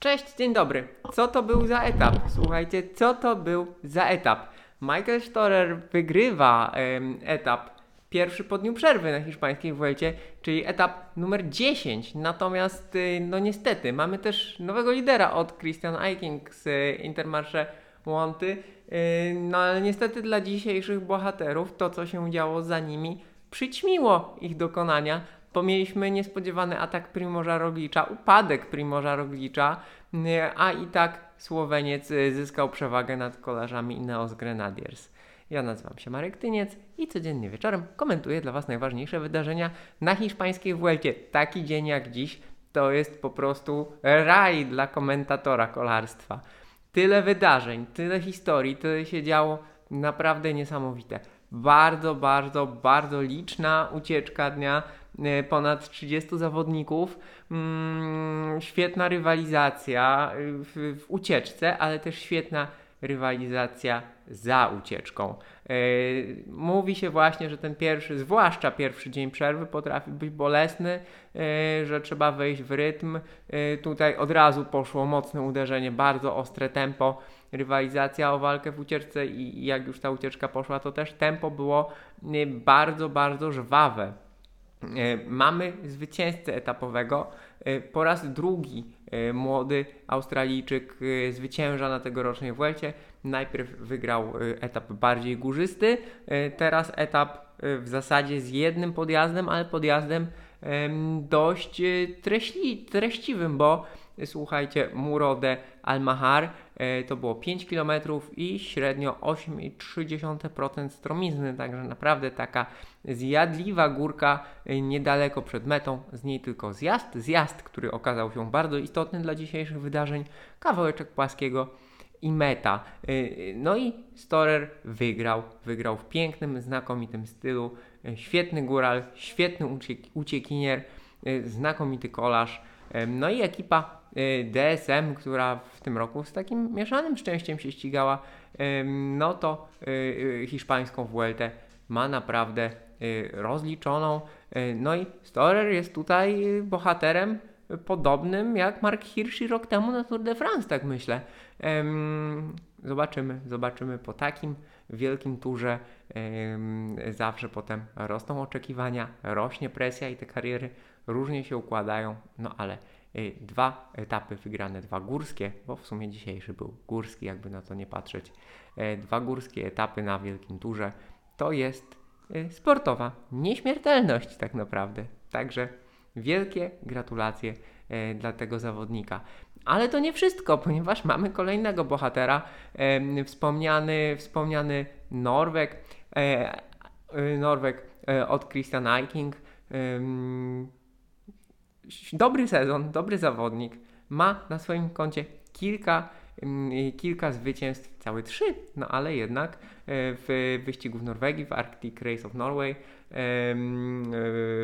[0.00, 0.88] Cześć, dzień dobry.
[1.12, 2.14] Co to był za etap?
[2.34, 4.48] Słuchajcie, co to był za etap?
[4.82, 7.70] Michael Storer wygrywa em, etap
[8.10, 12.14] pierwszy po dniu przerwy na hiszpańskiej Vuelcie, czyli etap numer 10.
[12.14, 17.66] Natomiast, y, no niestety, mamy też nowego lidera od Christian Eiking z y, Intermarché
[18.06, 18.56] Łąty.
[18.92, 23.20] Y, No ale niestety dla dzisiejszych bohaterów to, co się działo za nimi,
[23.50, 25.20] przyćmiło ich dokonania,
[25.54, 29.80] bo mieliśmy niespodziewany atak Primorza Roglicza, upadek Primorza Roglicza,
[30.14, 30.18] y,
[30.56, 35.10] a i tak Słoweniec y, zyskał przewagę nad kolarzami Ineos Grenadiers.
[35.50, 40.74] Ja nazywam się Marek Tyniec i codziennie wieczorem komentuję dla Was najważniejsze wydarzenia na hiszpańskiej
[40.74, 41.14] Vuelcie.
[41.14, 42.40] Taki dzień jak dziś
[42.72, 46.40] to jest po prostu raj dla komentatora kolarstwa.
[46.92, 49.58] Tyle wydarzeń, tyle historii, tyle się działo,
[49.90, 51.20] naprawdę niesamowite.
[51.52, 54.82] Bardzo, bardzo, bardzo liczna ucieczka dnia,
[55.48, 57.18] ponad 30 zawodników,
[57.50, 62.66] mm, świetna rywalizacja y, w, ucieczce, ale też świetna
[63.02, 65.34] rywalizacja za ucieczką.
[65.70, 65.74] E,
[66.46, 71.00] Mówi się właśnie, że ten pierwszy, zwłaszcza pierwszy dzień przerwy, potrafi być bolesny,
[71.84, 73.20] że trzeba wejść w rytm.
[73.82, 77.18] Tutaj od razu poszło mocne uderzenie, bardzo ostre tempo,
[77.52, 81.92] rywalizacja o walkę w ucieczce i jak już ta ucieczka poszła, to też tempo było
[82.64, 84.12] bardzo, bardzo żwawe.
[84.82, 87.26] E, Mamy zwycięzcę etapowego.
[87.64, 90.98] E, Po raz drugi e, młody Australijczyk
[91.30, 92.92] zwycięża na tegorocznej Vuelcie.
[93.24, 95.98] Najpierw wygrał etap bardziej górzysty,
[96.56, 100.26] teraz etap w zasadzie z jednym podjazdem, ale podjazdem
[100.60, 101.82] em, dość
[102.22, 103.86] treśli, treściwym, bo
[104.26, 107.90] słuchajcie, Murode Almahar e, to było 5 km
[108.36, 112.66] i średnio 8,3% stromizny, także naprawdę taka
[113.04, 118.78] zjadliwa górka e, niedaleko przed metą, z niej tylko zjazd, zjazd, który okazał się bardzo
[118.78, 120.24] istotny dla dzisiejszych wydarzeń,
[120.60, 121.68] kawałeczek płaskiego
[122.22, 122.84] i meta.
[123.08, 127.74] Y, No i Storer wygrał, wygrał w pięknym, znakomitym stylu,
[128.14, 130.84] świetny góral, świetny uciek- uciekinier,
[131.44, 132.62] znakomity kolarz,
[133.06, 133.97] no i ekipa
[134.44, 138.22] DSM, która w tym roku z takim mieszanym szczęściem się ścigała,
[138.54, 138.84] y,
[139.18, 139.90] no to y,
[140.42, 141.50] y, hiszpańską Vueltę
[141.88, 142.70] ma naprawdę
[143.02, 144.20] y, rozliczoną.
[144.56, 147.38] Y, No i Storer jest tutaj y, bohaterem
[147.70, 151.20] y, podobnym jak Mark Hirschi rok temu na Tour de France, tak myślę.
[152.84, 154.54] Zobaczymy, zobaczymy po takim
[154.90, 155.78] wielkim turze.
[157.10, 160.70] Zawsze potem rosną oczekiwania, rośnie presja i te kariery
[161.06, 162.78] różnie się układają, no ale y,
[163.40, 167.86] dwa etapy wygrane, dwa górskie, bo w sumie dzisiejszy był górski, jakby na to nie
[167.86, 168.32] patrzeć.
[168.76, 170.92] E, Dwa górskie etapy na wielkim turze
[171.36, 171.96] to jest
[172.36, 175.04] y, sportowa nieśmiertelność tak naprawdę.
[175.30, 175.68] Także
[176.16, 177.54] wielkie gratulacje
[178.14, 179.20] dla tego zawodnika.
[179.64, 182.42] Ale to nie wszystko, ponieważ mamy kolejnego bohatera,
[183.24, 185.76] wspomniany, wspomniany Norweg,
[187.38, 189.36] Norweg e, od Christian Eiking.
[192.12, 193.72] Dobry sezon, dobry zawodnik.
[194.08, 196.08] Ma na swoim koncie kilka,
[196.42, 198.44] ym, kilka zwycięstw, całe trzy,
[198.76, 199.56] no ale jednak e,
[199.86, 202.74] w wyścigu w Norwegii, w Arctic Race of Norway, e,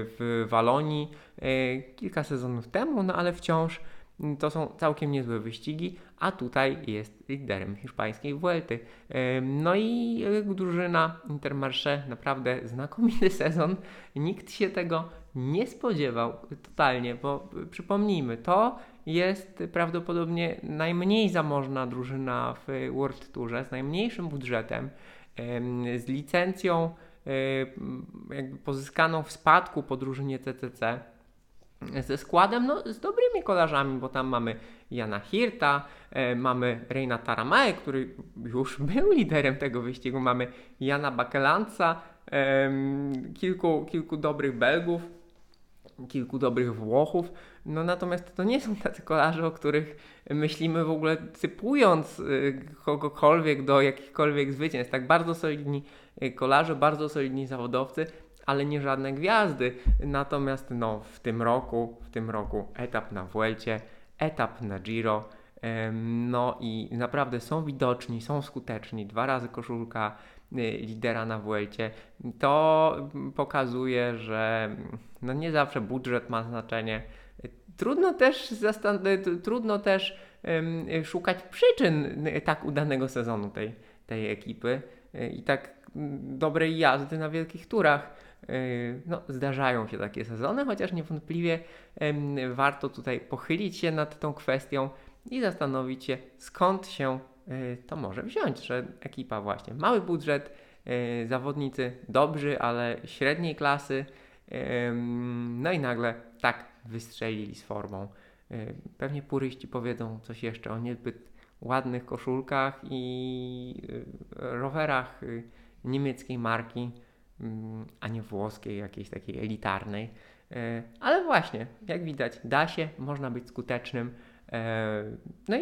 [0.07, 3.94] w Walonii e, kilka sezonów temu, no ale wciąż mm,
[4.39, 8.79] to są całkiem niezłe wyścigi, a tutaj jest liderem hiszpańskiej Vuelty.
[9.43, 13.77] No i drużyna Intermarché, naprawdę znakomity sezon.
[14.17, 16.33] Nikt się tego nie spodziewał
[16.63, 24.91] totalnie, bo przypomnijmy, to jest prawdopodobnie najmniej zamożna drużyna w World Tourze z najmniejszym budżetem,
[25.37, 26.95] em, z licencją
[28.31, 31.01] jakby pozyskaną w spadku po drużynie CCC
[32.01, 34.57] ze składem, no, z dobrymi kolarzami, bo tam mamy
[34.91, 38.15] Jana Hirta, e, mamy Reina Taramae, który
[38.45, 40.47] już był liderem tego wyścigu, mamy
[40.81, 42.01] Jana Bakelanca,
[42.31, 45.03] em, kilku, kilku dobrych Belgów,
[46.09, 47.33] kilku dobrych Włochów,
[47.67, 49.97] no natomiast to nie są tacy kolarze, o których
[50.31, 54.93] myślimy w ogóle sypując y, kogokolwiek do jakichkolwiek zwycięstw.
[54.93, 55.83] Tak bardzo solidni
[56.23, 58.07] y, kolarze, bardzo solidni zawodowcy,
[58.47, 59.77] ale nie żadne gwiazdy.
[60.01, 63.81] Natomiast no, w tym roku, w tym roku etap na Vuelcie,
[64.19, 65.29] etap na Giro,
[66.03, 69.07] no i naprawdę są widoczni, są skuteczni.
[69.07, 70.17] Dwa razy koszulka
[70.53, 71.91] y, lidera na Vuelcie.
[72.39, 72.97] To
[73.37, 74.71] pokazuje, że
[75.23, 77.03] no nie zawsze budżet ma znaczenie.
[77.77, 80.19] Trudno też, y, trudno też
[81.05, 83.75] szukać przyczyn y, tak udanego sezonu tej,
[84.07, 84.83] tej ekipy
[85.33, 85.75] i tak
[86.23, 88.15] dobrej jazdy na wielkich turach.
[88.51, 91.59] Y, No, zdarzają się takie sezony, chociaż niewątpliwie
[92.55, 94.91] warto tutaj pochylić się nad tą kwestią
[95.31, 97.19] i zastanowić się, skąd się
[97.87, 100.53] to może wziąć, że ekipa właśnie, mały budżet,
[101.27, 104.07] zawodnicy dobrzy, ale średniej klasy,
[105.57, 108.09] no i nagle tak wystrzelili z formą.
[108.99, 113.83] Pewnie puryści powiedzą coś jeszcze o niezbyt ładnych koszulkach i
[114.37, 115.21] rowerach
[115.85, 116.91] niemieckiej marki,
[118.01, 120.11] a nie włoskiej, jakiejś takiej elitarnej.
[120.53, 124.15] E, ale właśnie, jak widać, da się, można być skutecznym.
[124.53, 125.05] E,
[125.49, 125.57] no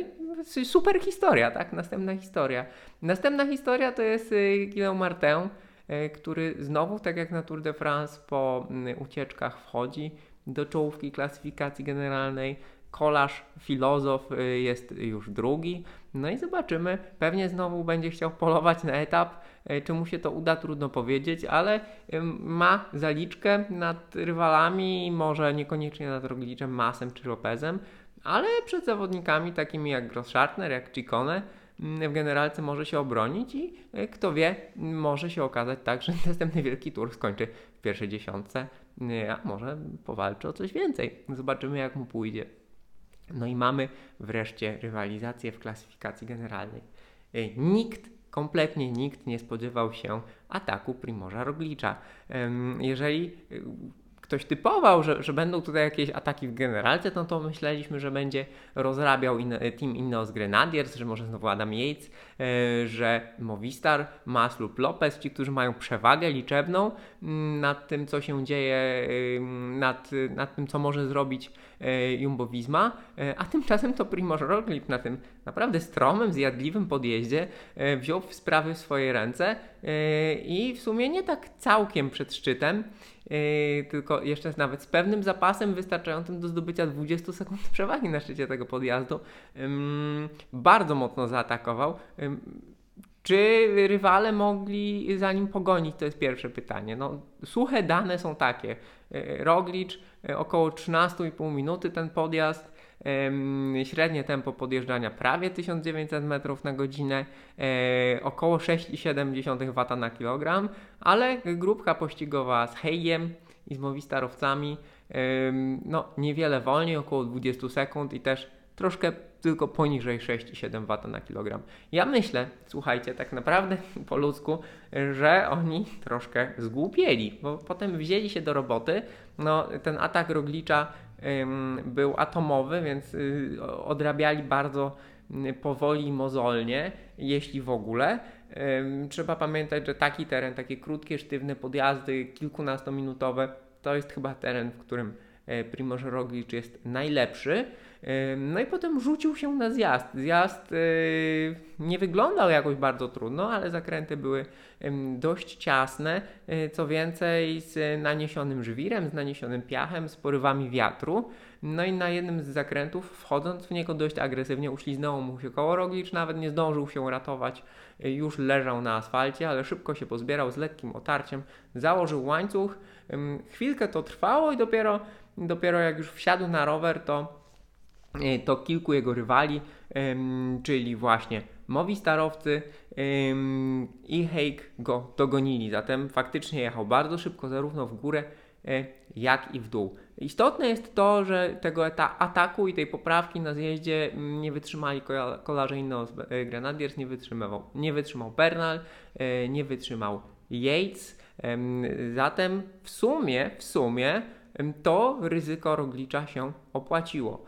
[0.57, 1.73] i super historia, tak?
[1.73, 2.67] Następna historia.
[3.03, 5.49] Następna historia to jest y, Guillaume Martin,
[5.89, 10.11] e, który znowu, tak jak na Tour de France, po mm, ucieczkach wchodzi
[10.47, 12.57] do czołówki klasyfikacji generalnej.
[12.91, 14.29] Kolarz, filozof
[14.63, 15.85] jest już drugi.
[16.15, 16.99] No i zobaczymy.
[17.19, 19.42] Pewnie znowu będzie chciał polować na etap.
[19.65, 21.81] E, czy mu się to uda, trudno powiedzieć, ale
[22.39, 27.79] ma zaliczkę nad rywalami, może niekoniecznie nad Rogliczem, Masem czy Lopezem,
[28.25, 31.43] ale przed zawodnikami takimi jak Grosschartner, jak Ciccone
[31.79, 36.63] w generalce może się obronić i e, kto wie, może się okazać tak, że następny
[36.63, 37.47] wielki tur skończy
[37.79, 38.67] w pierwszej dziesiątce,
[39.31, 41.19] a może powalczy o coś więcej.
[41.29, 42.47] Zobaczymy jak mu pójdzie.
[43.35, 43.89] No i mamy
[44.21, 46.83] wreszcie rywalizację w klasyfikacji generalnej.
[47.33, 51.97] E, nikt, kompletnie nikt nie spodziewał się ataku Primorza Roglicza.
[52.79, 53.37] Jeżeli
[54.33, 58.47] ktoś typował, że, że będą tutaj jakieś ataki w generalce, no to myśleliśmy, że będzie
[58.75, 64.79] rozrabiał in, team Ineos Grenadiers, że może znowu Adam Yates, e, że Movistar, Mas lub
[64.79, 66.91] Lopez, ci, którzy mają przewagę liczebną
[67.23, 69.09] mm, nad tym, co się dzieje,
[69.79, 74.89] nad, nad tym, co może zrobić e, Jumbo Visma, e, a tymczasem to Primoz Roglic
[74.89, 77.49] na tym naprawdę stromym, zjadliwym podjeździe
[78.01, 79.57] wziął sprawy w swoje ręce
[80.45, 82.85] i w sumie nie tak całkiem przed szczytem
[83.31, 88.67] Yy, jeszcze nawet z pewnym zapasem wystarczającym do zdobycia 20 sekund przewagi na szczycie tego
[88.67, 89.21] podjazdu.
[90.53, 91.95] Bardzo mocno zaatakował.
[93.23, 95.97] Czy rywale mogli za nim pogonić?
[95.97, 96.97] To jest pierwsze pytanie.
[96.97, 98.77] No, suche dane są takie.
[99.39, 100.01] Roglicz
[100.37, 102.73] około 13,5 minuty ten podjazd,
[103.85, 107.27] średnie tempo podjeżdżania prawie 1900 metrów na godzinę,
[107.59, 110.69] e, około 6,7 W na kilogram,
[111.01, 113.35] ale grupka pościgowa z Heyem
[113.67, 114.77] i z Movistarowcami
[115.85, 121.63] no niewiele wolniej, około 20 sekund i też troszkę tylko poniżej 6,7 W na kilogram.
[121.93, 123.77] Ja myślę, słuchajcie, tak naprawdę
[124.09, 124.59] po ludzku,
[125.13, 129.03] że oni troszkę zgłupieli, bo potem wzięli się do roboty.
[129.39, 130.93] No, ten atak Roglicza
[131.85, 134.97] był atomowy, więc y, odrabiali bardzo
[135.47, 138.19] y, powoli i mozolnie, jeśli w ogóle.
[139.09, 143.49] Trzeba pamiętać, że taki teren, takie krótkie, sztywne podjazdy, kilkunastominutowe,
[143.83, 145.15] to jest chyba teren, w którym
[145.47, 147.65] e, Primoz Roglic jest najlepszy.
[148.37, 150.07] No i potem rzucił się na zjazd.
[150.15, 154.47] Zjazd y, nie wyglądał jakoś bardzo trudno, ale zakręty były
[155.19, 156.23] dość ciasne.
[156.49, 161.31] Y, co więcej, z naniesionym żwirem, z naniesionym piachem, z porywami wiatru.
[161.63, 165.77] No i na jednym z zakrętów, wchodząc w niego dość agresywnie, uśliznęło mu się koło
[165.77, 167.63] Roglicz, nawet nie zdążył się ratować,
[168.05, 171.43] y, już leżał na asfalcie, ale szybko się pozbierał z lekkim otarciem,
[171.75, 172.79] założył łańcuch.
[173.51, 175.01] Chwilkę to trwało i dopiero,
[175.39, 177.42] dopiero jak już wsiadł na rower, to
[178.45, 179.61] to kilku jego rywali,
[180.63, 182.63] czyli właśnie Movistarowcy
[184.05, 185.71] i Hake go dogonili.
[185.71, 188.25] Zatem faktycznie jechał bardzo szybko, zarówno w górę,
[188.65, 188.85] e,
[189.17, 189.97] jak i w dół.
[190.19, 191.87] Istotne jest to, że tego
[192.19, 195.03] ataku i tej poprawki na zjeździe nie wytrzymali
[195.45, 198.81] kolarze Ineos e, Grenadiers, nie wytrzymał, nie wytrzymał Bernal,
[199.49, 201.19] nie wytrzymał Yates.
[202.15, 204.23] Zatem w sumie, w sumie
[204.83, 207.45] to ryzyko Roglicza się opłaciło.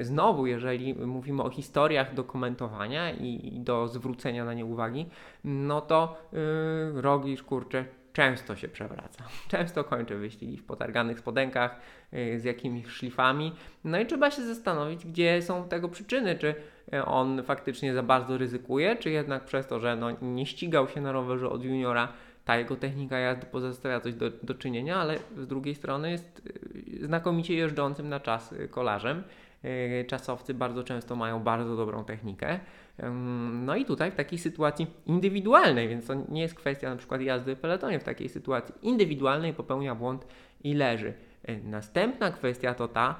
[0.00, 5.06] Znowu, jeżeli mówimy o historiach do komentowania i, do zwrócenia na nie uwagi,
[5.44, 9.24] no to yy, Roglic, kurczę, często się przewraca.
[9.48, 11.80] Często kończy wyścigi w potarganych spodenkach
[12.12, 13.52] yy, z jakimiś szlifami.
[13.84, 16.36] No i trzeba się zastanowić, gdzie są tego przyczyny.
[16.36, 16.54] Czy
[16.94, 21.00] y, on faktycznie za bardzo ryzykuje, czy jednak przez to, że no, nie ścigał się
[21.00, 22.08] na rowerze od juniora,
[22.44, 26.63] ta jego technika jazdy pozostawia coś do, do czynienia, ale z drugiej strony jest y,
[27.02, 29.22] znakomicie jeżdżącym na czas y, kolarzem.
[29.64, 32.60] Y, czasowcy bardzo często mają bardzo dobrą technikę.
[33.52, 37.56] No i tutaj w takiej sytuacji indywidualnej, więc to nie jest kwestia na przykład jazdy
[37.56, 40.26] w peletonie, w takiej sytuacji indywidualnej popełnia błąd
[40.64, 41.14] i leży.
[41.64, 43.16] Następna kwestia to ta,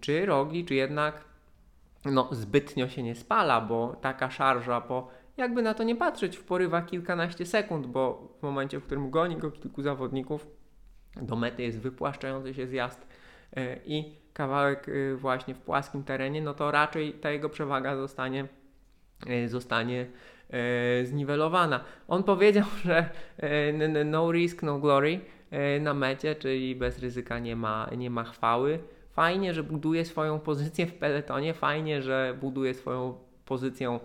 [0.00, 1.24] czy rogli, czy jednak
[2.04, 6.44] no, zbytnio się nie spala, bo taka szarża po jakby na to nie patrzeć, w
[6.44, 10.46] porywach kilkanaście sekund, bo w momencie, w którym goni go kilku zawodników,
[11.22, 13.06] do mety jest wypłaszczający się zjazd
[13.56, 18.46] e, i kawałek e, właśnie w płaskim terenie, no to raczej ta jego przewaga zostanie,
[19.26, 20.06] e, zostanie
[21.04, 21.84] zniwelowana.
[22.08, 23.10] On powiedział, że
[24.04, 25.20] no risk, no glory
[25.80, 28.78] na mecie, czyli bez ryzyka nie ma, nie ma chwały.
[29.10, 33.98] Fajnie, że buduje swoją pozycję w peletonie, fajnie, że buduje swoją pozycję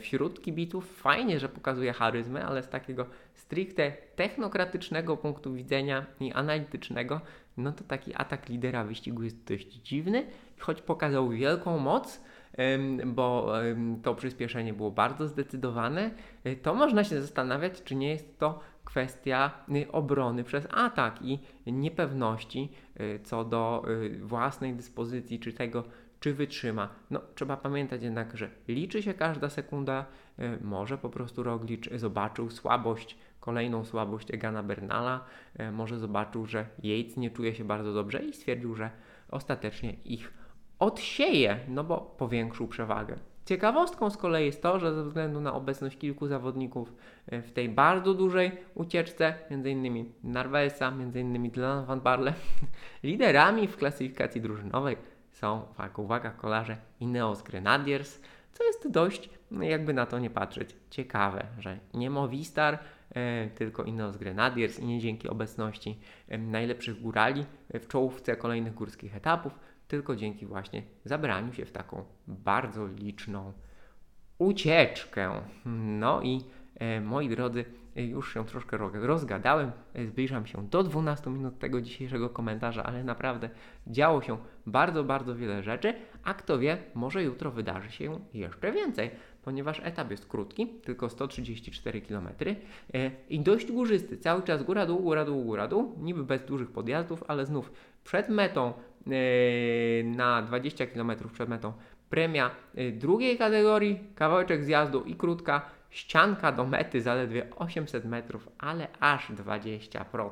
[0.00, 0.96] wśród kibiców.
[0.96, 7.20] Fajnie, że pokazuje charyzmę, ale z takiego stricte technokratycznego punktu widzenia i analitycznego,
[7.56, 10.26] no to taki atak lidera wyścigu jest dość dziwny,
[10.58, 12.20] choć pokazał wielką moc,
[13.06, 13.52] bo
[14.02, 16.10] to przyspieszenie było bardzo zdecydowane,
[16.44, 21.38] e, to można się zastanawiać, czy nie jest to kwestia y, obrony przez atak i
[21.66, 25.84] niepewności y, co do y, własnej dyspozycji, czy tego,
[26.20, 26.88] czy wytrzyma.
[27.10, 30.04] No, trzeba pamiętać jednak, że liczy się każda sekunda.
[30.38, 35.24] y, Może po prostu Roglic zobaczył słabość, kolejną słabość Egana Bernala.
[35.60, 38.90] y, Może zobaczył, że Yates nie czuje się bardzo dobrze i stwierdził, że
[39.30, 40.32] ostatecznie ich
[40.78, 43.16] odsieje, no bo powiększył przewagę.
[43.44, 46.92] Ciekawostką z kolei jest to, że ze względu na obecność kilku zawodników
[47.32, 50.12] y, w tej bardzo dużej ucieczce, m.in.
[50.24, 51.50] Narwelsa, m.in.
[51.50, 52.34] Dylan Van Barle,
[53.02, 54.96] liderami w klasyfikacji drużynowej
[55.36, 58.20] są, uwaga, uwaga, kolarze Ineos Grenadiers,
[58.52, 62.78] co jest dość, no jakby na to nie patrzeć, ciekawe, że nie Movistar,
[63.14, 65.98] e, tylko Ineos Grenadiers i nie dzięki obecności
[66.38, 72.04] najlepszych górali e, w czołówce kolejnych górskich etapów, tylko dzięki właśnie zabraniu się w taką
[72.26, 73.52] bardzo liczną
[74.38, 75.32] ucieczkę.
[75.98, 77.64] No i e, moi drodzy,
[78.02, 83.04] już się troszkę ro- rozgadałem, e, zbliżam się do 12 minut tego dzisiejszego komentarza, ale
[83.04, 83.50] naprawdę
[83.86, 89.10] działo się bardzo, bardzo wiele rzeczy, a kto wie, może jutro wydarzy się jeszcze więcej,
[89.42, 92.28] ponieważ etap jest krótki, tylko 134 km
[92.94, 96.70] e, i dość górzysty, cały czas góra, dół, góra, dół, góra, dół, niby bez dużych
[96.70, 97.72] podjazdów, ale znów
[98.04, 98.72] przed metą
[100.04, 101.72] na 20 km przed metą
[102.10, 108.88] premia y, drugiej kategorii, kawałeczek zjazdu i krótka, ścianka do mety zaledwie 800 metrów, ale
[109.00, 110.30] aż 20%.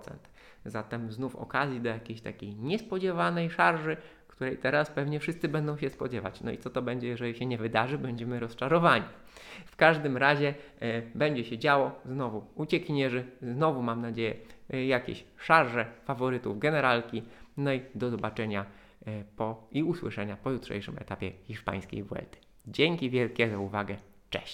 [0.64, 3.96] Zatem znów okazji do jakiejś takiej niespodziewanej szarży,
[4.28, 6.40] której teraz pewnie wszyscy będą się spodziewać.
[6.40, 7.98] No i co to będzie, jeżeli się nie wydarzy?
[7.98, 9.04] Będziemy rozczarowani.
[9.66, 14.34] W każdym razie e, będzie się działo, znowu uciekinierzy, znowu mam nadzieję
[14.70, 17.22] e, jakieś szarże faworytów generalki,
[17.56, 18.66] no i do zobaczenia
[19.06, 22.38] e, po i usłyszenia po jutrzejszym etapie hiszpańskiej Vuelty.
[22.66, 23.96] Dzięki wielkie za uwagę